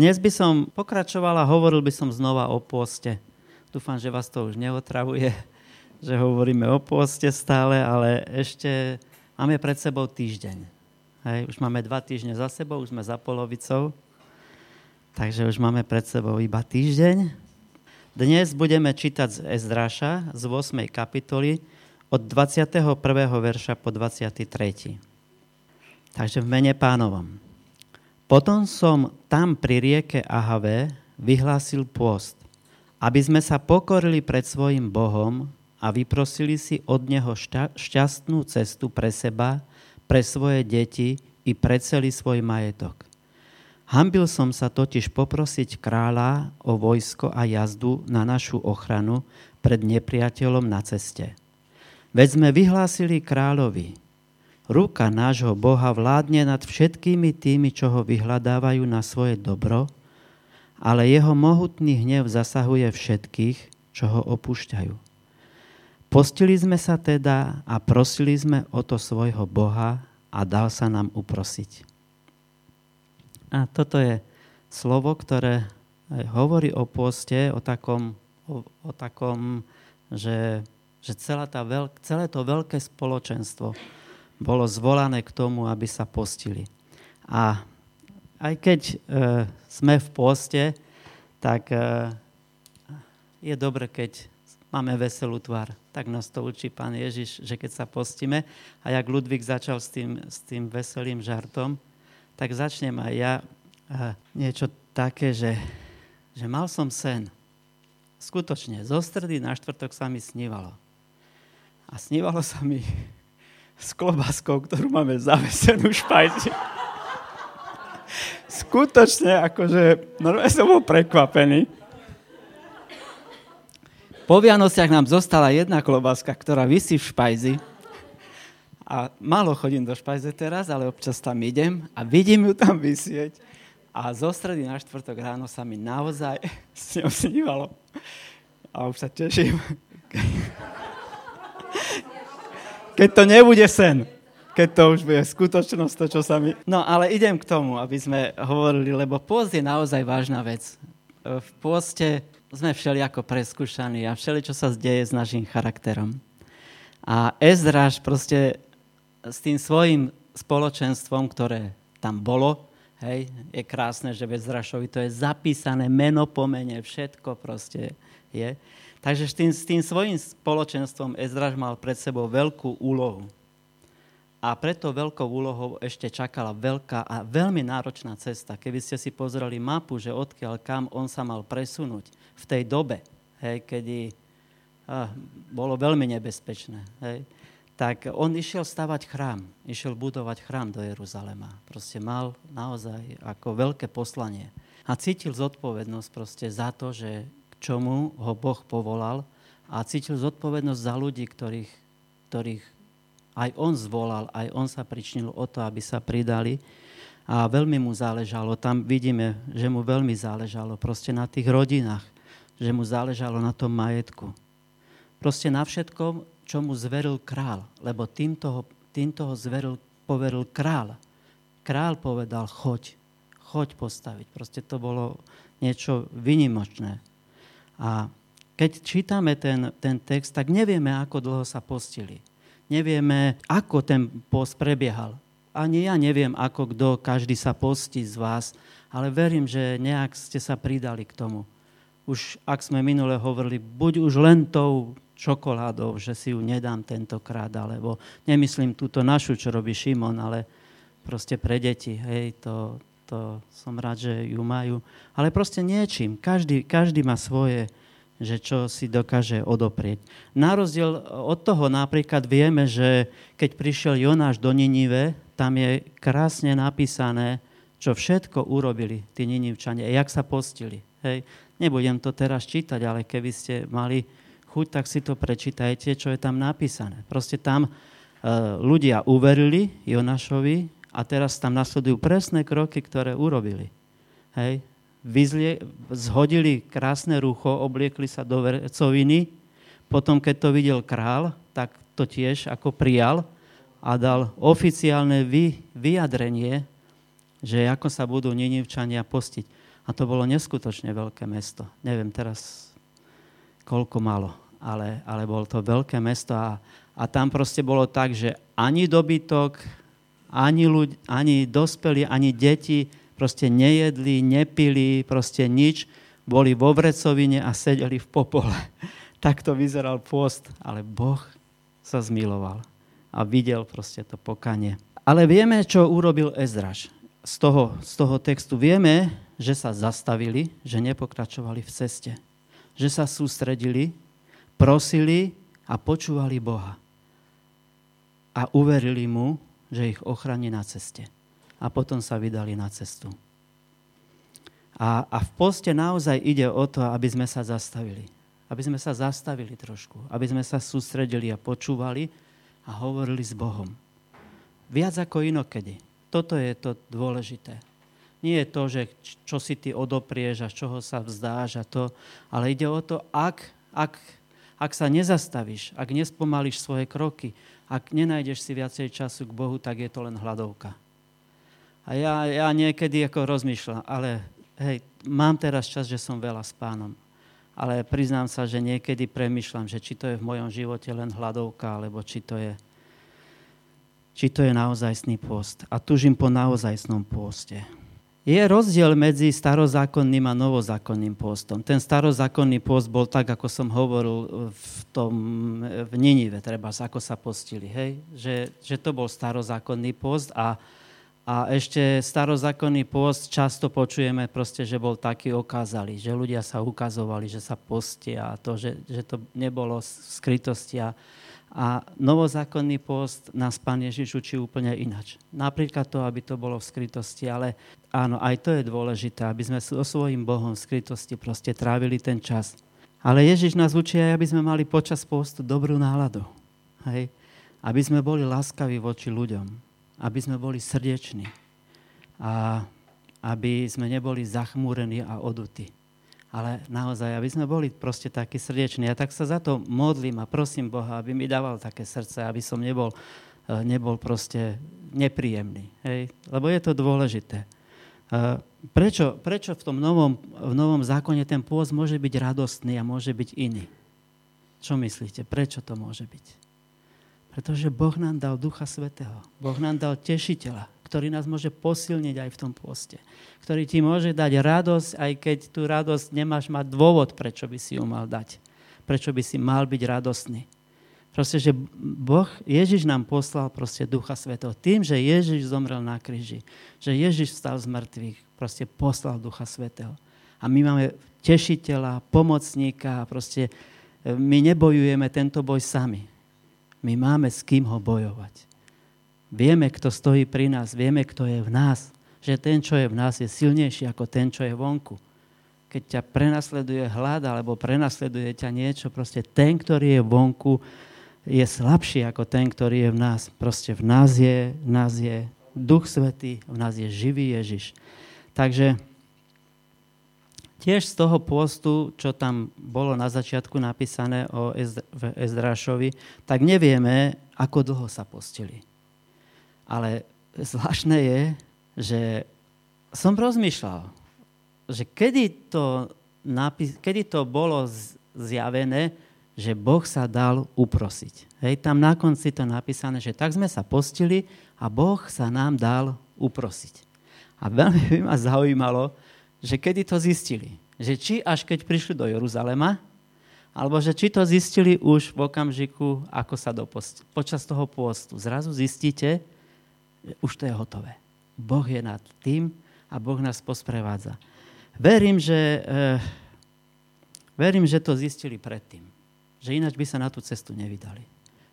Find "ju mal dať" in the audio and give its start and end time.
467.78-468.42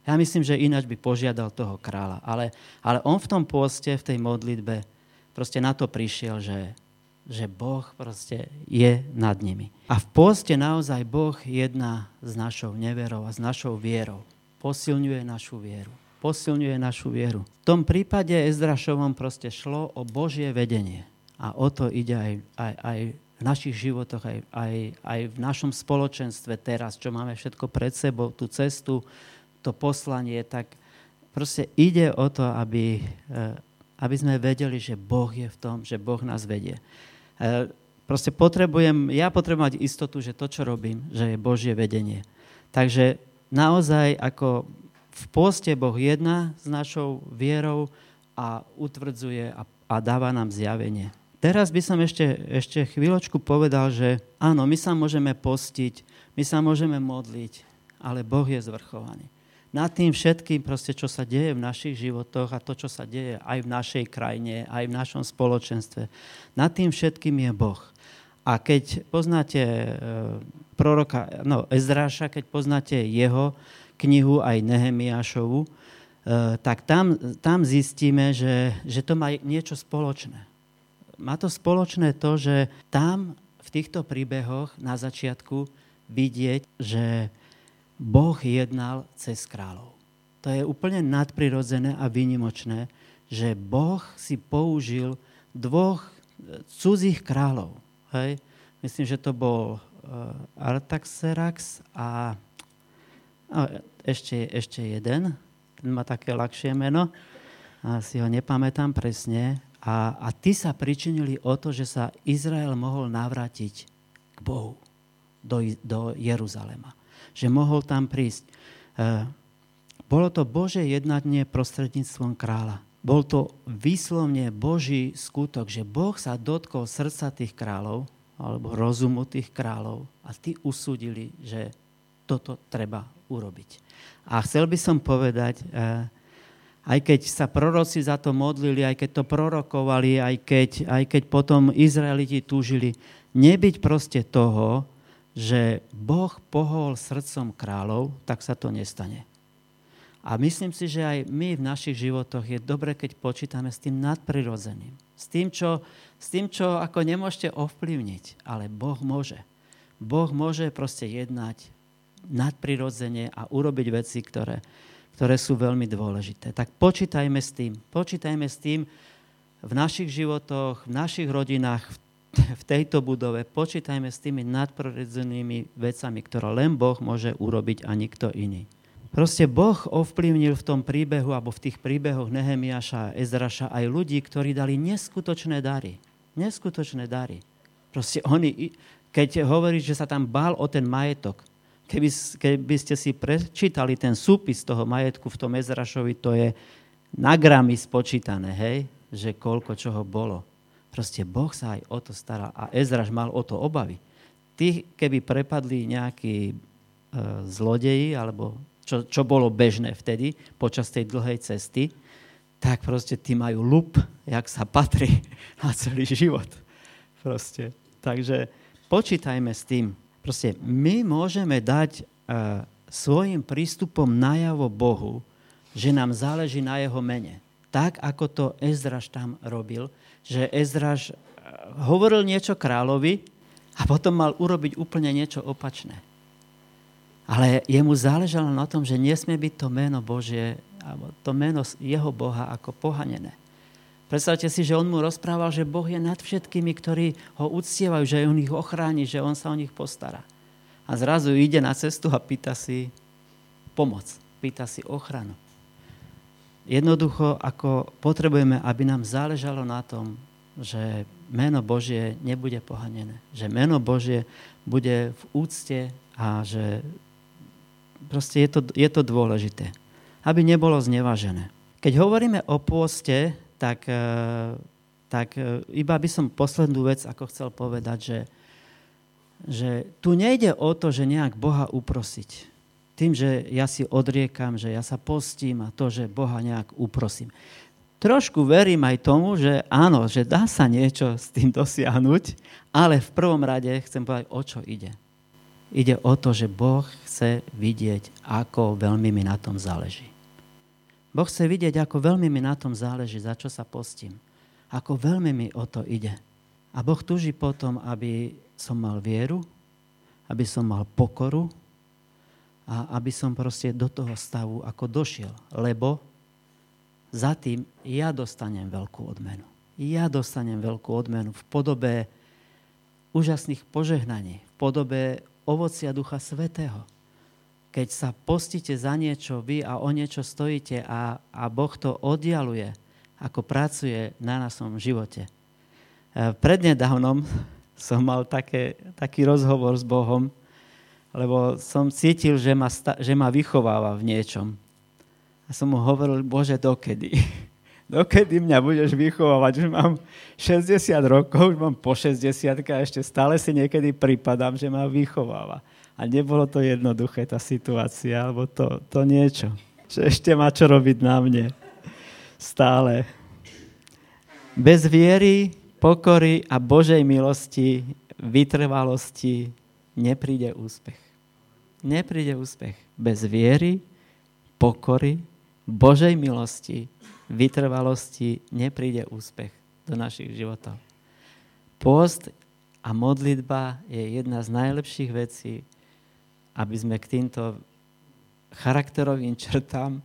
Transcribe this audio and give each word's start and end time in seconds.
Ja 0.08 0.16
myslím, 0.16 0.44
že 0.44 0.60
ináč 0.60 0.88
by 0.88 0.96
požiadal 0.96 1.52
toho 1.52 1.76
kráľa. 1.80 2.24
Ale, 2.24 2.56
ale 2.80 3.04
on 3.04 3.20
v 3.20 3.28
tom 3.28 3.44
pôste, 3.44 3.92
v 3.92 4.08
tej 4.08 4.18
modlitbe, 4.20 4.84
proste 5.36 5.60
na 5.60 5.76
to 5.76 5.88
prišiel, 5.88 6.40
že, 6.40 6.72
že 7.28 7.52
Boh 7.52 7.84
proste 8.00 8.48
je 8.68 9.04
nad 9.12 9.36
nimi. 9.44 9.72
A 9.92 10.00
v 10.00 10.08
pôste 10.16 10.56
naozaj 10.56 11.04
Boh 11.04 11.36
jedná 11.44 12.08
s 12.24 12.40
našou 12.40 12.72
neverou 12.76 13.28
a 13.28 13.32
s 13.36 13.40
našou 13.40 13.76
vierou. 13.76 14.24
Posilňuje 14.64 15.28
našu 15.28 15.60
vieru 15.60 15.92
posilňuje 16.28 16.76
našu 16.76 17.08
vieru. 17.08 17.48
V 17.64 17.68
tom 17.72 17.88
prípade 17.88 18.36
Ezdrašovom 18.36 19.16
proste 19.16 19.48
šlo 19.48 19.96
o 19.96 20.04
Božie 20.04 20.52
vedenie. 20.52 21.08
A 21.40 21.56
o 21.56 21.72
to 21.72 21.88
ide 21.88 22.20
aj, 22.20 22.34
aj, 22.60 22.74
aj 22.84 23.00
v 23.16 23.42
našich 23.48 23.76
životoch, 23.80 24.28
aj, 24.28 24.40
aj, 24.52 24.74
aj 25.08 25.20
v 25.32 25.38
našom 25.40 25.72
spoločenstve 25.72 26.60
teraz, 26.60 27.00
čo 27.00 27.16
máme 27.16 27.32
všetko 27.32 27.72
pred 27.72 27.96
sebou, 27.96 28.36
tú 28.36 28.52
cestu, 28.52 29.00
to 29.64 29.72
poslanie, 29.72 30.44
tak 30.44 30.68
proste 31.32 31.72
ide 31.80 32.12
o 32.12 32.28
to, 32.28 32.44
aby, 32.44 33.00
eh, 33.32 33.56
aby 34.04 34.16
sme 34.20 34.36
vedeli, 34.36 34.84
že 34.84 35.00
Boh 35.00 35.32
je 35.32 35.48
v 35.48 35.58
tom, 35.64 35.88
že 35.88 35.96
Boh 35.96 36.20
nás 36.28 36.44
vedie. 36.44 36.76
Eh, 37.40 37.72
Proste 38.08 38.32
potrebujem, 38.32 39.12
ja 39.12 39.28
potrebujem 39.28 39.68
mať 39.68 39.84
istotu, 39.84 40.24
že 40.24 40.32
to, 40.32 40.48
čo 40.48 40.64
robím, 40.64 41.04
že 41.12 41.36
je 41.36 41.38
Božie 41.38 41.76
vedenie. 41.76 42.24
Takže 42.72 43.20
naozaj 43.52 44.16
ako 44.16 44.64
v 45.18 45.26
poste 45.34 45.74
Boh 45.74 45.98
jedná 45.98 46.54
s 46.62 46.70
našou 46.70 47.26
vierou 47.34 47.90
a 48.38 48.62
utvrdzuje 48.78 49.50
a, 49.50 49.66
a 49.66 49.96
dáva 49.98 50.30
nám 50.30 50.54
zjavenie. 50.54 51.10
Teraz 51.38 51.70
by 51.70 51.82
som 51.82 51.98
ešte, 52.02 52.26
ešte 52.50 52.86
chvíľočku 52.86 53.38
povedal, 53.42 53.94
že 53.94 54.22
áno, 54.38 54.66
my 54.66 54.78
sa 54.78 54.94
môžeme 54.98 55.34
postiť, 55.38 56.02
my 56.38 56.44
sa 56.46 56.62
môžeme 56.62 56.98
modliť, 56.98 57.62
ale 58.02 58.26
Boh 58.26 58.46
je 58.46 58.62
zvrchovaný. 58.62 59.30
Nad 59.70 59.94
tým 59.94 60.10
všetkým, 60.10 60.66
proste, 60.66 60.96
čo 60.98 61.06
sa 61.06 61.28
deje 61.28 61.54
v 61.54 61.62
našich 61.62 61.94
životoch 62.00 62.50
a 62.50 62.64
to, 62.64 62.74
čo 62.74 62.90
sa 62.90 63.06
deje 63.06 63.38
aj 63.38 63.58
v 63.62 63.68
našej 63.70 64.06
krajine, 64.10 64.66
aj 64.66 64.90
v 64.90 64.96
našom 64.96 65.22
spoločenstve, 65.22 66.10
nad 66.58 66.72
tým 66.74 66.90
všetkým 66.90 67.36
je 67.46 67.52
Boh. 67.54 67.82
A 68.48 68.58
keď 68.58 69.04
poznáte 69.12 69.60
e, 69.60 69.88
proroka, 70.80 71.28
no 71.44 71.68
Ezráša, 71.68 72.32
keď 72.32 72.44
poznáte 72.48 72.96
jeho 72.96 73.52
knihu 73.98 74.40
aj 74.40 74.64
Nehemiášovu, 74.64 75.66
e, 75.66 75.68
tak 76.62 76.86
tam, 76.86 77.18
tam 77.42 77.66
zistíme, 77.66 78.32
že, 78.32 78.78
že 78.86 79.02
to 79.02 79.18
má 79.18 79.34
niečo 79.42 79.74
spoločné. 79.74 80.46
Má 81.18 81.36
to 81.36 81.50
spoločné 81.50 82.14
to, 82.14 82.38
že 82.38 82.70
tam 82.94 83.34
v 83.58 83.70
týchto 83.74 84.06
príbehoch 84.06 84.78
na 84.78 84.96
začiatku 84.96 85.66
vidieť, 86.08 86.62
že 86.78 87.34
Boh 87.98 88.38
jednal 88.38 89.10
cez 89.18 89.50
kráľov. 89.50 89.98
To 90.46 90.54
je 90.54 90.62
úplne 90.62 91.02
nadprirodzené 91.02 91.98
a 91.98 92.06
výnimočné, 92.08 92.88
že 93.28 93.58
Boh 93.58 94.00
si 94.16 94.38
použil 94.38 95.18
dvoch 95.52 96.06
e, 96.06 96.62
cudzích 96.70 97.26
kráľov, 97.26 97.82
Hej. 98.16 98.40
Myslím, 98.80 99.06
že 99.10 99.20
to 99.20 99.36
bol 99.36 99.76
uh, 99.76 100.32
Artaxerax 100.56 101.84
a 101.92 102.40
no, 103.52 103.62
ešte, 104.04 104.48
ešte 104.52 104.84
jeden, 104.84 105.36
ten 105.78 105.90
má 105.92 106.04
také 106.08 106.32
ľahšie 106.34 106.72
meno, 106.74 107.12
a 107.86 108.02
si 108.02 108.18
ho 108.18 108.28
nepamätám 108.28 108.92
presne. 108.92 109.62
A, 109.86 110.18
a 110.18 110.34
tí 110.34 110.52
sa 110.52 110.74
pričinili 110.74 111.38
o 111.46 111.54
to, 111.56 111.70
že 111.70 111.86
sa 111.86 112.10
Izrael 112.26 112.74
mohol 112.74 113.08
navrátiť 113.08 113.76
k 114.36 114.40
Bohu 114.42 114.76
do, 115.46 115.62
do 115.86 116.12
Jeruzalema. 116.18 116.98
Že 117.38 117.48
mohol 117.54 117.86
tam 117.86 118.10
prísť. 118.10 118.44
Uh, 118.98 119.30
bolo 120.10 120.34
to 120.34 120.44
Bože 120.44 120.82
jednanie 120.84 121.46
prostredníctvom 121.46 122.34
kráľa 122.34 122.82
bol 123.08 123.24
to 123.24 123.56
výslovne 123.64 124.52
Boží 124.52 125.16
skutok, 125.16 125.72
že 125.72 125.88
Boh 125.88 126.12
sa 126.20 126.36
dotkol 126.36 126.84
srdca 126.84 127.32
tých 127.32 127.56
kráľov, 127.56 128.04
alebo 128.36 128.76
rozumu 128.76 129.24
tých 129.24 129.50
kráľov 129.56 130.04
a 130.28 130.36
tí 130.36 130.60
usúdili, 130.62 131.32
že 131.40 131.72
toto 132.28 132.60
treba 132.68 133.08
urobiť. 133.32 133.80
A 134.28 134.44
chcel 134.44 134.68
by 134.68 134.76
som 134.76 135.00
povedať, 135.00 135.64
eh, 135.72 136.06
aj 136.88 137.00
keď 137.04 137.20
sa 137.28 137.48
proroci 137.52 138.00
za 138.00 138.16
to 138.20 138.32
modlili, 138.32 138.84
aj 138.84 138.96
keď 139.00 139.10
to 139.20 139.24
prorokovali, 139.28 140.20
aj 140.20 140.36
keď, 140.44 140.70
aj 140.88 141.04
keď 141.08 141.24
potom 141.28 141.72
Izraeliti 141.72 142.40
túžili, 142.44 142.96
nebyť 143.36 143.84
proste 143.84 144.24
toho, 144.24 144.88
že 145.38 145.86
Boh 145.92 146.32
pohol 146.50 146.96
srdcom 146.98 147.54
kráľov, 147.54 148.16
tak 148.24 148.42
sa 148.42 148.56
to 148.56 148.72
nestane. 148.72 149.28
A 150.28 150.36
myslím 150.36 150.76
si, 150.76 150.92
že 150.92 151.06
aj 151.08 151.30
my 151.32 151.56
v 151.56 151.62
našich 151.62 152.04
životoch 152.04 152.44
je 152.44 152.60
dobre, 152.60 152.98
keď 152.98 153.16
počítame 153.16 153.72
s 153.72 153.80
tým 153.80 154.02
nadprirodzeným. 154.04 154.92
S 155.16 155.32
tým, 155.32 155.48
čo, 155.48 155.86
s 156.20 156.28
tým, 156.28 156.52
čo 156.52 156.82
ako 156.84 157.00
nemôžete 157.06 157.54
ovplyvniť, 157.56 158.44
ale 158.44 158.68
Boh 158.68 159.00
môže. 159.00 159.40
Boh 160.04 160.28
môže 160.36 160.68
proste 160.74 161.08
jednať 161.08 161.72
nadprirodzene 162.26 163.30
a 163.30 163.46
urobiť 163.52 163.88
veci, 163.94 164.20
ktoré, 164.26 164.58
ktoré 165.14 165.36
sú 165.38 165.54
veľmi 165.54 165.86
dôležité. 165.86 166.52
Tak 166.52 166.74
počítajme 166.82 167.38
s 167.38 167.54
tým. 167.54 167.78
Počítajme 167.78 168.46
s 168.50 168.58
tým 168.58 168.90
v 169.62 169.72
našich 169.74 170.10
životoch, 170.10 170.86
v 170.86 170.92
našich 170.94 171.30
rodinách, 171.30 171.86
v 172.38 172.64
tejto 172.68 173.02
budove. 173.02 173.42
Počítajme 173.46 174.10
s 174.14 174.22
tými 174.22 174.46
nadprirodzenými 174.46 175.74
vecami, 175.74 176.20
ktoré 176.22 176.50
len 176.54 176.78
Boh 176.78 176.98
môže 177.02 177.34
urobiť 177.42 177.88
a 177.90 177.98
nikto 177.98 178.30
iný. 178.30 178.70
Proste 179.10 179.48
Boh 179.50 179.80
ovplyvnil 179.88 180.54
v 180.54 180.68
tom 180.68 180.86
príbehu, 180.86 181.34
alebo 181.34 181.50
v 181.50 181.64
tých 181.70 181.82
príbehoch 181.82 182.30
Nehemiaša 182.30 183.00
a 183.10 183.14
Ezraša 183.16 183.72
aj 183.72 183.86
ľudí, 183.88 184.20
ktorí 184.22 184.54
dali 184.54 184.76
neskutočné 184.78 185.64
dary. 185.64 185.98
Neskutočné 186.38 187.10
dary. 187.10 187.42
Proste 187.90 188.22
oni, 188.28 188.70
keď 189.10 189.48
hovorí, 189.48 189.82
že 189.82 189.98
sa 189.98 190.06
tam 190.06 190.28
bál 190.28 190.54
o 190.60 190.68
ten 190.70 190.86
majetok, 190.86 191.42
keby, 191.88 192.10
keby 192.38 192.76
ste 192.78 192.96
si 193.00 193.16
prečítali 193.16 193.96
ten 193.96 194.14
súpis 194.14 194.62
toho 194.68 194.84
majetku 194.84 195.32
v 195.32 195.40
tom 195.40 195.56
Ezrašovi, 195.56 196.14
to 196.20 196.36
je 196.36 196.52
na 197.16 197.34
gramy 197.40 197.80
spočítané, 197.80 198.52
hej, 198.52 198.78
že 199.10 199.40
koľko 199.40 199.74
čoho 199.80 200.04
bolo. 200.04 200.44
Proste 200.92 201.24
Boh 201.24 201.50
sa 201.56 201.80
aj 201.80 201.82
o 201.88 202.00
to 202.04 202.12
staral 202.12 202.52
a 202.52 202.68
Ezraš 202.76 203.08
mal 203.10 203.32
o 203.32 203.42
to 203.42 203.56
obavy. 203.56 203.98
Tí, 204.58 204.84
keby 204.98 205.22
prepadli 205.22 205.86
nejakí 205.88 206.36
e, 206.50 206.54
zlodeji 207.46 208.18
alebo 208.18 208.58
čo, 208.82 209.06
čo 209.06 209.22
bolo 209.22 209.54
bežné 209.54 209.94
vtedy 209.94 210.34
počas 210.58 210.90
tej 210.90 211.06
dlhej 211.06 211.38
cesty, 211.44 211.94
tak 212.58 212.82
proste 212.82 213.20
tí 213.20 213.38
majú 213.38 213.62
lup, 213.62 214.02
jak 214.26 214.50
sa 214.50 214.66
patrí 214.66 215.22
na 215.62 215.72
celý 215.72 216.04
život. 216.10 216.50
Proste. 217.22 217.76
Takže 218.02 218.50
počítajme 218.90 219.52
s 219.54 219.64
tým. 219.68 220.07
Proste 220.28 220.60
my 220.60 221.08
môžeme 221.08 221.64
dať 221.64 222.04
uh, 222.04 222.68
svojim 222.92 223.40
prístupom 223.40 224.12
najavo 224.12 224.68
Bohu, 224.68 225.24
že 225.72 225.96
nám 225.96 226.12
záleží 226.12 226.60
na 226.60 226.84
jeho 226.84 227.00
mene. 227.00 227.40
Tak, 227.72 227.96
ako 228.04 228.26
to 228.28 228.46
Ezraš 228.60 229.08
tam 229.08 229.40
robil, 229.40 229.88
že 230.28 230.52
Ezraš 230.52 231.16
uh, 231.16 231.16
hovoril 231.88 232.28
niečo 232.28 232.60
kráľovi 232.60 233.24
a 233.80 233.88
potom 233.88 234.20
mal 234.20 234.36
urobiť 234.36 234.76
úplne 234.76 235.16
niečo 235.16 235.40
opačné. 235.40 235.96
Ale 237.24 237.64
jemu 237.64 237.96
záležalo 237.96 238.52
na 238.52 238.68
tom, 238.68 238.84
že 238.84 239.00
nesmie 239.00 239.40
byť 239.40 239.54
to 239.56 239.72
meno 239.72 240.04
Božie, 240.04 240.60
alebo 240.84 241.16
to 241.24 241.32
meno 241.32 241.64
jeho 241.80 242.12
Boha 242.12 242.52
ako 242.52 242.76
pohanené. 242.76 243.32
Predstavte 244.08 244.48
si, 244.48 244.64
že 244.64 244.76
on 244.76 244.88
mu 244.88 245.04
rozprával, 245.04 245.52
že 245.52 245.68
Boh 245.68 245.84
je 245.84 246.00
nad 246.00 246.16
všetkými, 246.16 246.72
ktorí 246.72 247.20
ho 247.44 247.52
uctievajú, 247.52 248.04
že 248.08 248.24
on 248.24 248.40
ich 248.40 248.52
ochráni, 248.52 249.04
že 249.04 249.20
on 249.20 249.36
sa 249.36 249.52
o 249.52 249.60
nich 249.60 249.72
postará. 249.72 250.24
A 250.88 250.96
zrazu 250.96 251.36
ide 251.36 251.60
na 251.60 251.76
cestu 251.76 252.08
a 252.08 252.20
pýta 252.20 252.56
si 252.56 252.88
pomoc, 253.76 254.08
pýta 254.40 254.64
si 254.64 254.80
ochranu. 254.88 255.36
Jednoducho, 256.64 257.36
ako 257.40 257.92
potrebujeme, 258.00 258.64
aby 258.64 258.88
nám 258.88 259.04
záležalo 259.04 259.68
na 259.68 259.84
tom, 259.84 260.16
že 260.56 261.04
meno 261.28 261.60
Božie 261.60 262.16
nebude 262.24 262.64
pohanené. 262.64 263.20
Že 263.36 263.48
meno 263.52 263.78
Božie 263.84 264.24
bude 264.64 265.12
v 265.12 265.24
úcte 265.36 265.80
a 266.16 266.44
že 266.48 266.80
proste 268.08 268.44
je 268.48 268.50
to, 268.50 268.60
je 268.72 268.90
to 268.90 269.04
dôležité, 269.04 269.72
aby 270.24 270.42
nebolo 270.44 270.80
znevažené. 270.80 271.52
Keď 271.84 271.94
hovoríme 272.00 272.40
o 272.48 272.58
pôste, 272.58 273.36
tak, 273.58 273.90
e, 273.90 274.02
tak 275.10 275.38
e, 275.38 275.66
iba 275.74 275.98
by 275.98 276.10
som 276.10 276.32
poslednú 276.32 276.86
vec, 276.86 277.04
ako 277.04 277.30
chcel 277.30 277.50
povedať, 277.50 278.00
že, 278.00 278.20
že 279.46 279.72
tu 280.02 280.14
nejde 280.14 280.54
o 280.54 280.74
to, 280.78 280.94
že 280.94 281.10
nejak 281.10 281.38
Boha 281.38 281.70
uprosiť. 281.70 282.56
Tým, 282.98 283.14
že 283.14 283.46
ja 283.54 283.70
si 283.70 283.86
odriekam, 283.86 284.58
že 284.58 284.74
ja 284.74 284.82
sa 284.82 284.98
postím 284.98 285.62
a 285.62 285.74
to, 285.74 285.94
že 285.94 286.10
Boha 286.10 286.42
nejak 286.42 286.74
uprosím. 286.78 287.30
Trošku 287.98 288.46
verím 288.46 288.86
aj 288.86 288.98
tomu, 289.02 289.34
že 289.38 289.66
áno, 289.74 290.06
že 290.06 290.22
dá 290.22 290.46
sa 290.46 290.70
niečo 290.70 291.18
s 291.18 291.34
tým 291.34 291.50
dosiahnuť, 291.50 292.38
ale 292.70 293.02
v 293.02 293.10
prvom 293.14 293.42
rade 293.42 293.74
chcem 293.86 294.06
povedať, 294.06 294.26
o 294.30 294.42
čo 294.46 294.62
ide. 294.66 294.94
Ide 295.74 296.00
o 296.00 296.14
to, 296.16 296.32
že 296.32 296.48
Boh 296.48 296.86
chce 297.06 297.42
vidieť, 297.58 298.24
ako 298.24 298.78
veľmi 298.78 299.10
mi 299.12 299.26
na 299.26 299.36
tom 299.36 299.58
záleží. 299.58 300.17
Boh 301.16 301.28
chce 301.28 301.48
vidieť, 301.48 301.82
ako 301.82 302.04
veľmi 302.04 302.28
mi 302.28 302.44
na 302.44 302.54
tom 302.54 302.76
záleží, 302.76 303.18
za 303.18 303.34
čo 303.34 303.48
sa 303.48 303.64
postím. 303.64 304.16
Ako 304.68 305.00
veľmi 305.00 305.32
mi 305.32 305.48
o 305.56 305.64
to 305.64 305.82
ide. 305.88 306.14
A 306.76 306.84
Boh 306.84 307.00
tuží 307.00 307.32
potom, 307.32 307.80
aby 307.82 308.36
som 308.60 308.78
mal 308.78 309.00
vieru, 309.00 309.42
aby 310.28 310.44
som 310.44 310.68
mal 310.68 310.84
pokoru 310.84 311.48
a 312.68 313.00
aby 313.00 313.10
som 313.16 313.32
proste 313.32 313.72
do 313.72 313.88
toho 313.88 314.12
stavu 314.20 314.60
ako 314.62 314.86
došiel. 314.92 315.32
Lebo 315.56 316.04
za 317.16 317.32
tým 317.34 317.64
ja 317.88 318.12
dostanem 318.12 318.68
veľkú 318.68 319.08
odmenu. 319.08 319.48
Ja 319.80 320.12
dostanem 320.12 320.60
veľkú 320.60 320.92
odmenu 320.92 321.32
v 321.32 321.44
podobe 321.48 321.94
úžasných 323.16 323.64
požehnaní, 323.72 324.44
v 324.44 324.52
podobe 324.60 325.02
ovocia 325.48 325.96
Ducha 325.96 326.20
Svetého. 326.20 326.84
Keď 327.78 327.94
sa 327.94 328.10
postíte 328.10 328.74
za 328.74 328.98
niečo 328.98 329.46
vy 329.46 329.62
a 329.62 329.78
o 329.78 329.86
niečo 329.94 330.26
stojíte 330.26 330.82
a, 330.82 331.22
a 331.30 331.44
Boh 331.46 331.70
to 331.78 331.94
oddialuje, 331.94 332.74
ako 333.22 333.46
pracuje 333.46 334.18
na 334.18 334.42
našom 334.42 334.82
živote. 334.82 335.30
E, 335.30 335.30
prednedávnom 336.42 337.22
som 337.78 338.02
mal 338.02 338.26
také, 338.26 338.74
taký 338.98 339.30
rozhovor 339.30 339.78
s 339.78 339.86
Bohom, 339.86 340.34
lebo 341.14 341.62
som 341.62 341.94
cítil, 341.94 342.42
že 342.42 342.58
ma, 342.58 342.66
že 342.98 343.14
ma 343.14 343.30
vychováva 343.30 343.94
v 343.94 344.10
niečom. 344.10 344.58
A 345.46 345.54
som 345.54 345.70
mu 345.70 345.78
hovoril, 345.78 346.26
Bože, 346.26 346.58
dokedy? 346.58 347.14
dokedy 347.88 348.44
mňa 348.44 348.58
budeš 348.60 348.92
vychovávať? 348.94 349.66
Už 349.66 349.68
mám 349.72 349.96
60 350.36 350.78
rokov, 351.08 351.56
už 351.56 351.58
mám 351.58 351.76
po 351.76 351.96
60 351.96 352.28
a 352.68 352.84
ešte 352.84 353.00
stále 353.02 353.40
si 353.40 353.56
niekedy 353.56 353.96
pripadám, 353.96 354.60
že 354.60 354.68
ma 354.68 354.86
vychováva. 354.86 355.64
A 355.98 356.06
nebolo 356.06 356.46
to 356.46 356.62
jednoduché, 356.62 357.26
tá 357.26 357.42
situácia, 357.42 358.22
alebo 358.22 358.46
to, 358.46 358.84
to 358.92 359.02
niečo. 359.02 359.50
Že 359.90 360.00
ešte 360.14 360.32
má 360.38 360.54
čo 360.54 360.70
robiť 360.70 361.02
na 361.02 361.18
mne. 361.18 361.46
Stále. 362.38 363.08
Bez 364.54 364.86
viery, 364.86 365.58
pokory 365.82 366.46
a 366.46 366.62
Božej 366.62 367.02
milosti, 367.02 367.82
vytrvalosti 368.22 369.50
nepríde 369.98 370.54
úspech. 370.54 370.98
Nepríde 371.82 372.38
úspech. 372.38 372.78
Bez 372.94 373.26
viery, 373.26 373.82
pokory, 374.62 375.18
Božej 375.66 376.14
milosti, 376.14 376.86
vytrvalosti 377.28 378.44
nepríde 378.52 379.08
úspech 379.08 379.52
do 379.88 379.96
našich 379.96 380.32
životov. 380.36 380.76
Post 381.78 382.32
a 382.84 382.90
modlitba 382.96 383.84
je 383.92 384.20
jedna 384.20 384.42
z 384.44 384.50
najlepších 384.52 385.12
vecí, 385.12 385.54
aby 386.58 386.76
sme 386.76 386.96
k 386.98 387.20
týmto 387.20 387.60
charakterovým 388.64 389.36
črtám 389.36 390.00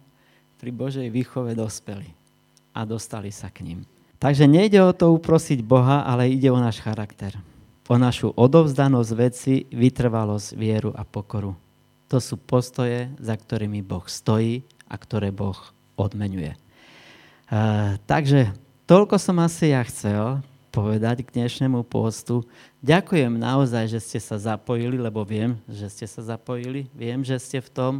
pri 0.58 0.70
Božej 0.70 1.08
výchove 1.10 1.54
dospeli 1.58 2.10
a 2.74 2.84
dostali 2.86 3.30
sa 3.34 3.48
k 3.48 3.64
ním. 3.66 3.80
Takže 4.22 4.46
nejde 4.46 4.78
o 4.86 4.94
to 4.94 5.10
uprosiť 5.18 5.66
Boha, 5.66 6.06
ale 6.06 6.30
ide 6.30 6.46
o 6.54 6.58
náš 6.60 6.78
charakter. 6.78 7.34
O 7.90 7.98
našu 7.98 8.30
odovzdanosť 8.30 9.10
veci, 9.18 9.54
vytrvalosť, 9.68 10.54
vieru 10.54 10.94
a 10.94 11.02
pokoru. 11.02 11.58
To 12.06 12.22
sú 12.22 12.38
postoje, 12.38 13.10
za 13.18 13.34
ktorými 13.34 13.82
Boh 13.82 14.06
stojí 14.06 14.62
a 14.86 14.94
ktoré 14.94 15.34
Boh 15.34 15.58
odmenuje. 15.98 16.61
Takže 18.06 18.52
toľko 18.84 19.16
som 19.16 19.36
asi 19.40 19.72
ja 19.72 19.82
chcel 19.86 20.42
povedať 20.72 21.20
k 21.22 21.34
dnešnému 21.36 21.84
postu. 21.84 22.40
Ďakujem 22.80 23.36
naozaj, 23.36 23.92
že 23.92 24.00
ste 24.00 24.18
sa 24.18 24.40
zapojili, 24.40 24.96
lebo 24.96 25.20
viem, 25.20 25.60
že 25.68 25.86
ste 25.92 26.06
sa 26.08 26.24
zapojili. 26.24 26.88
Viem, 26.96 27.20
že 27.20 27.36
ste 27.36 27.60
v 27.60 27.68
tom 27.68 27.94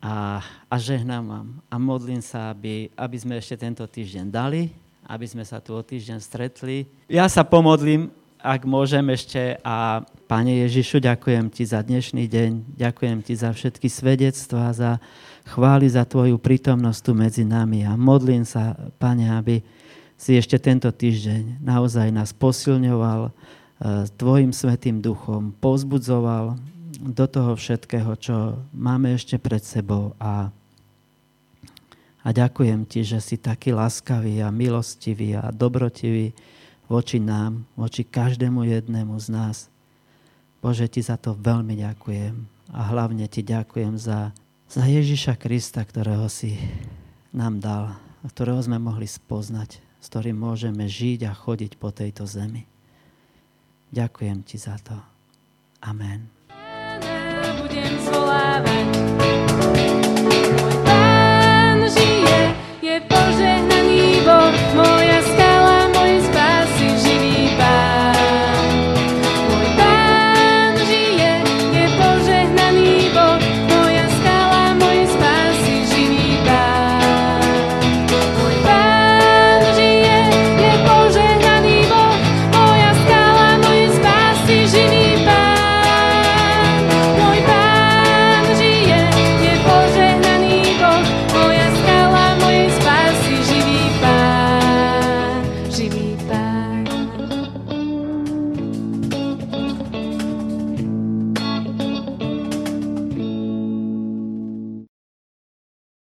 a, 0.00 0.40
a 0.70 0.74
žehnám 0.78 1.24
vám. 1.26 1.48
A 1.66 1.76
modlím 1.76 2.22
sa, 2.22 2.54
aby, 2.54 2.88
aby 2.94 3.16
sme 3.18 3.36
ešte 3.36 3.60
tento 3.60 3.84
týždeň 3.84 4.30
dali, 4.30 4.70
aby 5.04 5.26
sme 5.26 5.42
sa 5.42 5.58
tu 5.58 5.74
o 5.74 5.82
týždeň 5.82 6.22
stretli. 6.22 6.86
Ja 7.10 7.26
sa 7.26 7.42
pomodlím, 7.42 8.08
ak 8.42 8.64
môžem 8.64 9.04
ešte. 9.12 9.60
A 9.64 10.04
Pane 10.30 10.62
Ježišu, 10.66 11.02
ďakujem 11.02 11.50
Ti 11.52 11.64
za 11.68 11.80
dnešný 11.82 12.24
deň, 12.30 12.50
ďakujem 12.78 13.18
Ti 13.24 13.34
za 13.36 13.50
všetky 13.52 13.90
svedectvá, 13.90 14.72
za 14.72 15.02
chváli 15.44 15.90
za 15.90 16.06
Tvoju 16.06 16.40
prítomnosť 16.40 17.00
tu 17.02 17.12
medzi 17.12 17.44
nami 17.44 17.84
a 17.84 17.98
modlím 17.98 18.46
sa, 18.46 18.76
Pane, 18.96 19.28
aby 19.28 19.60
si 20.14 20.36
ešte 20.36 20.60
tento 20.60 20.88
týždeň 20.88 21.64
naozaj 21.64 22.12
nás 22.12 22.30
posilňoval 22.32 23.20
e, 23.28 23.30
Tvojim 24.14 24.52
svetým 24.54 25.02
duchom, 25.02 25.56
pozbudzoval 25.58 26.56
do 27.00 27.24
toho 27.24 27.56
všetkého, 27.56 28.12
čo 28.20 28.60
máme 28.76 29.16
ešte 29.16 29.36
pred 29.40 29.64
sebou 29.64 30.16
a 30.20 30.52
a 32.20 32.36
ďakujem 32.36 32.84
ti, 32.84 33.00
že 33.00 33.16
si 33.16 33.40
taký 33.40 33.72
láskavý 33.72 34.44
a 34.44 34.52
milostivý 34.52 35.40
a 35.40 35.48
dobrotivý 35.48 36.36
voči 36.90 37.22
nám, 37.22 37.62
voči 37.78 38.02
každému 38.02 38.66
jednému 38.66 39.14
z 39.22 39.30
nás. 39.30 39.56
Bože, 40.58 40.90
Ti 40.90 41.06
za 41.06 41.14
to 41.14 41.38
veľmi 41.38 41.78
ďakujem 41.78 42.34
a 42.74 42.80
hlavne 42.90 43.30
Ti 43.30 43.46
ďakujem 43.46 43.94
za, 43.94 44.34
za 44.66 44.82
Ježiša 44.82 45.38
Krista, 45.38 45.86
ktorého 45.86 46.26
si 46.26 46.58
nám 47.30 47.62
dal 47.62 47.94
a 47.94 48.26
ktorého 48.26 48.58
sme 48.58 48.82
mohli 48.82 49.06
spoznať, 49.06 49.78
s 49.78 50.06
ktorým 50.10 50.34
môžeme 50.34 50.90
žiť 50.90 51.30
a 51.30 51.32
chodiť 51.32 51.78
po 51.78 51.94
tejto 51.94 52.26
zemi. 52.26 52.66
Ďakujem 53.94 54.42
Ti 54.42 54.56
za 54.58 54.76
to. 54.82 54.98
Amen. 55.80 56.26
Nebudem. 57.40 58.79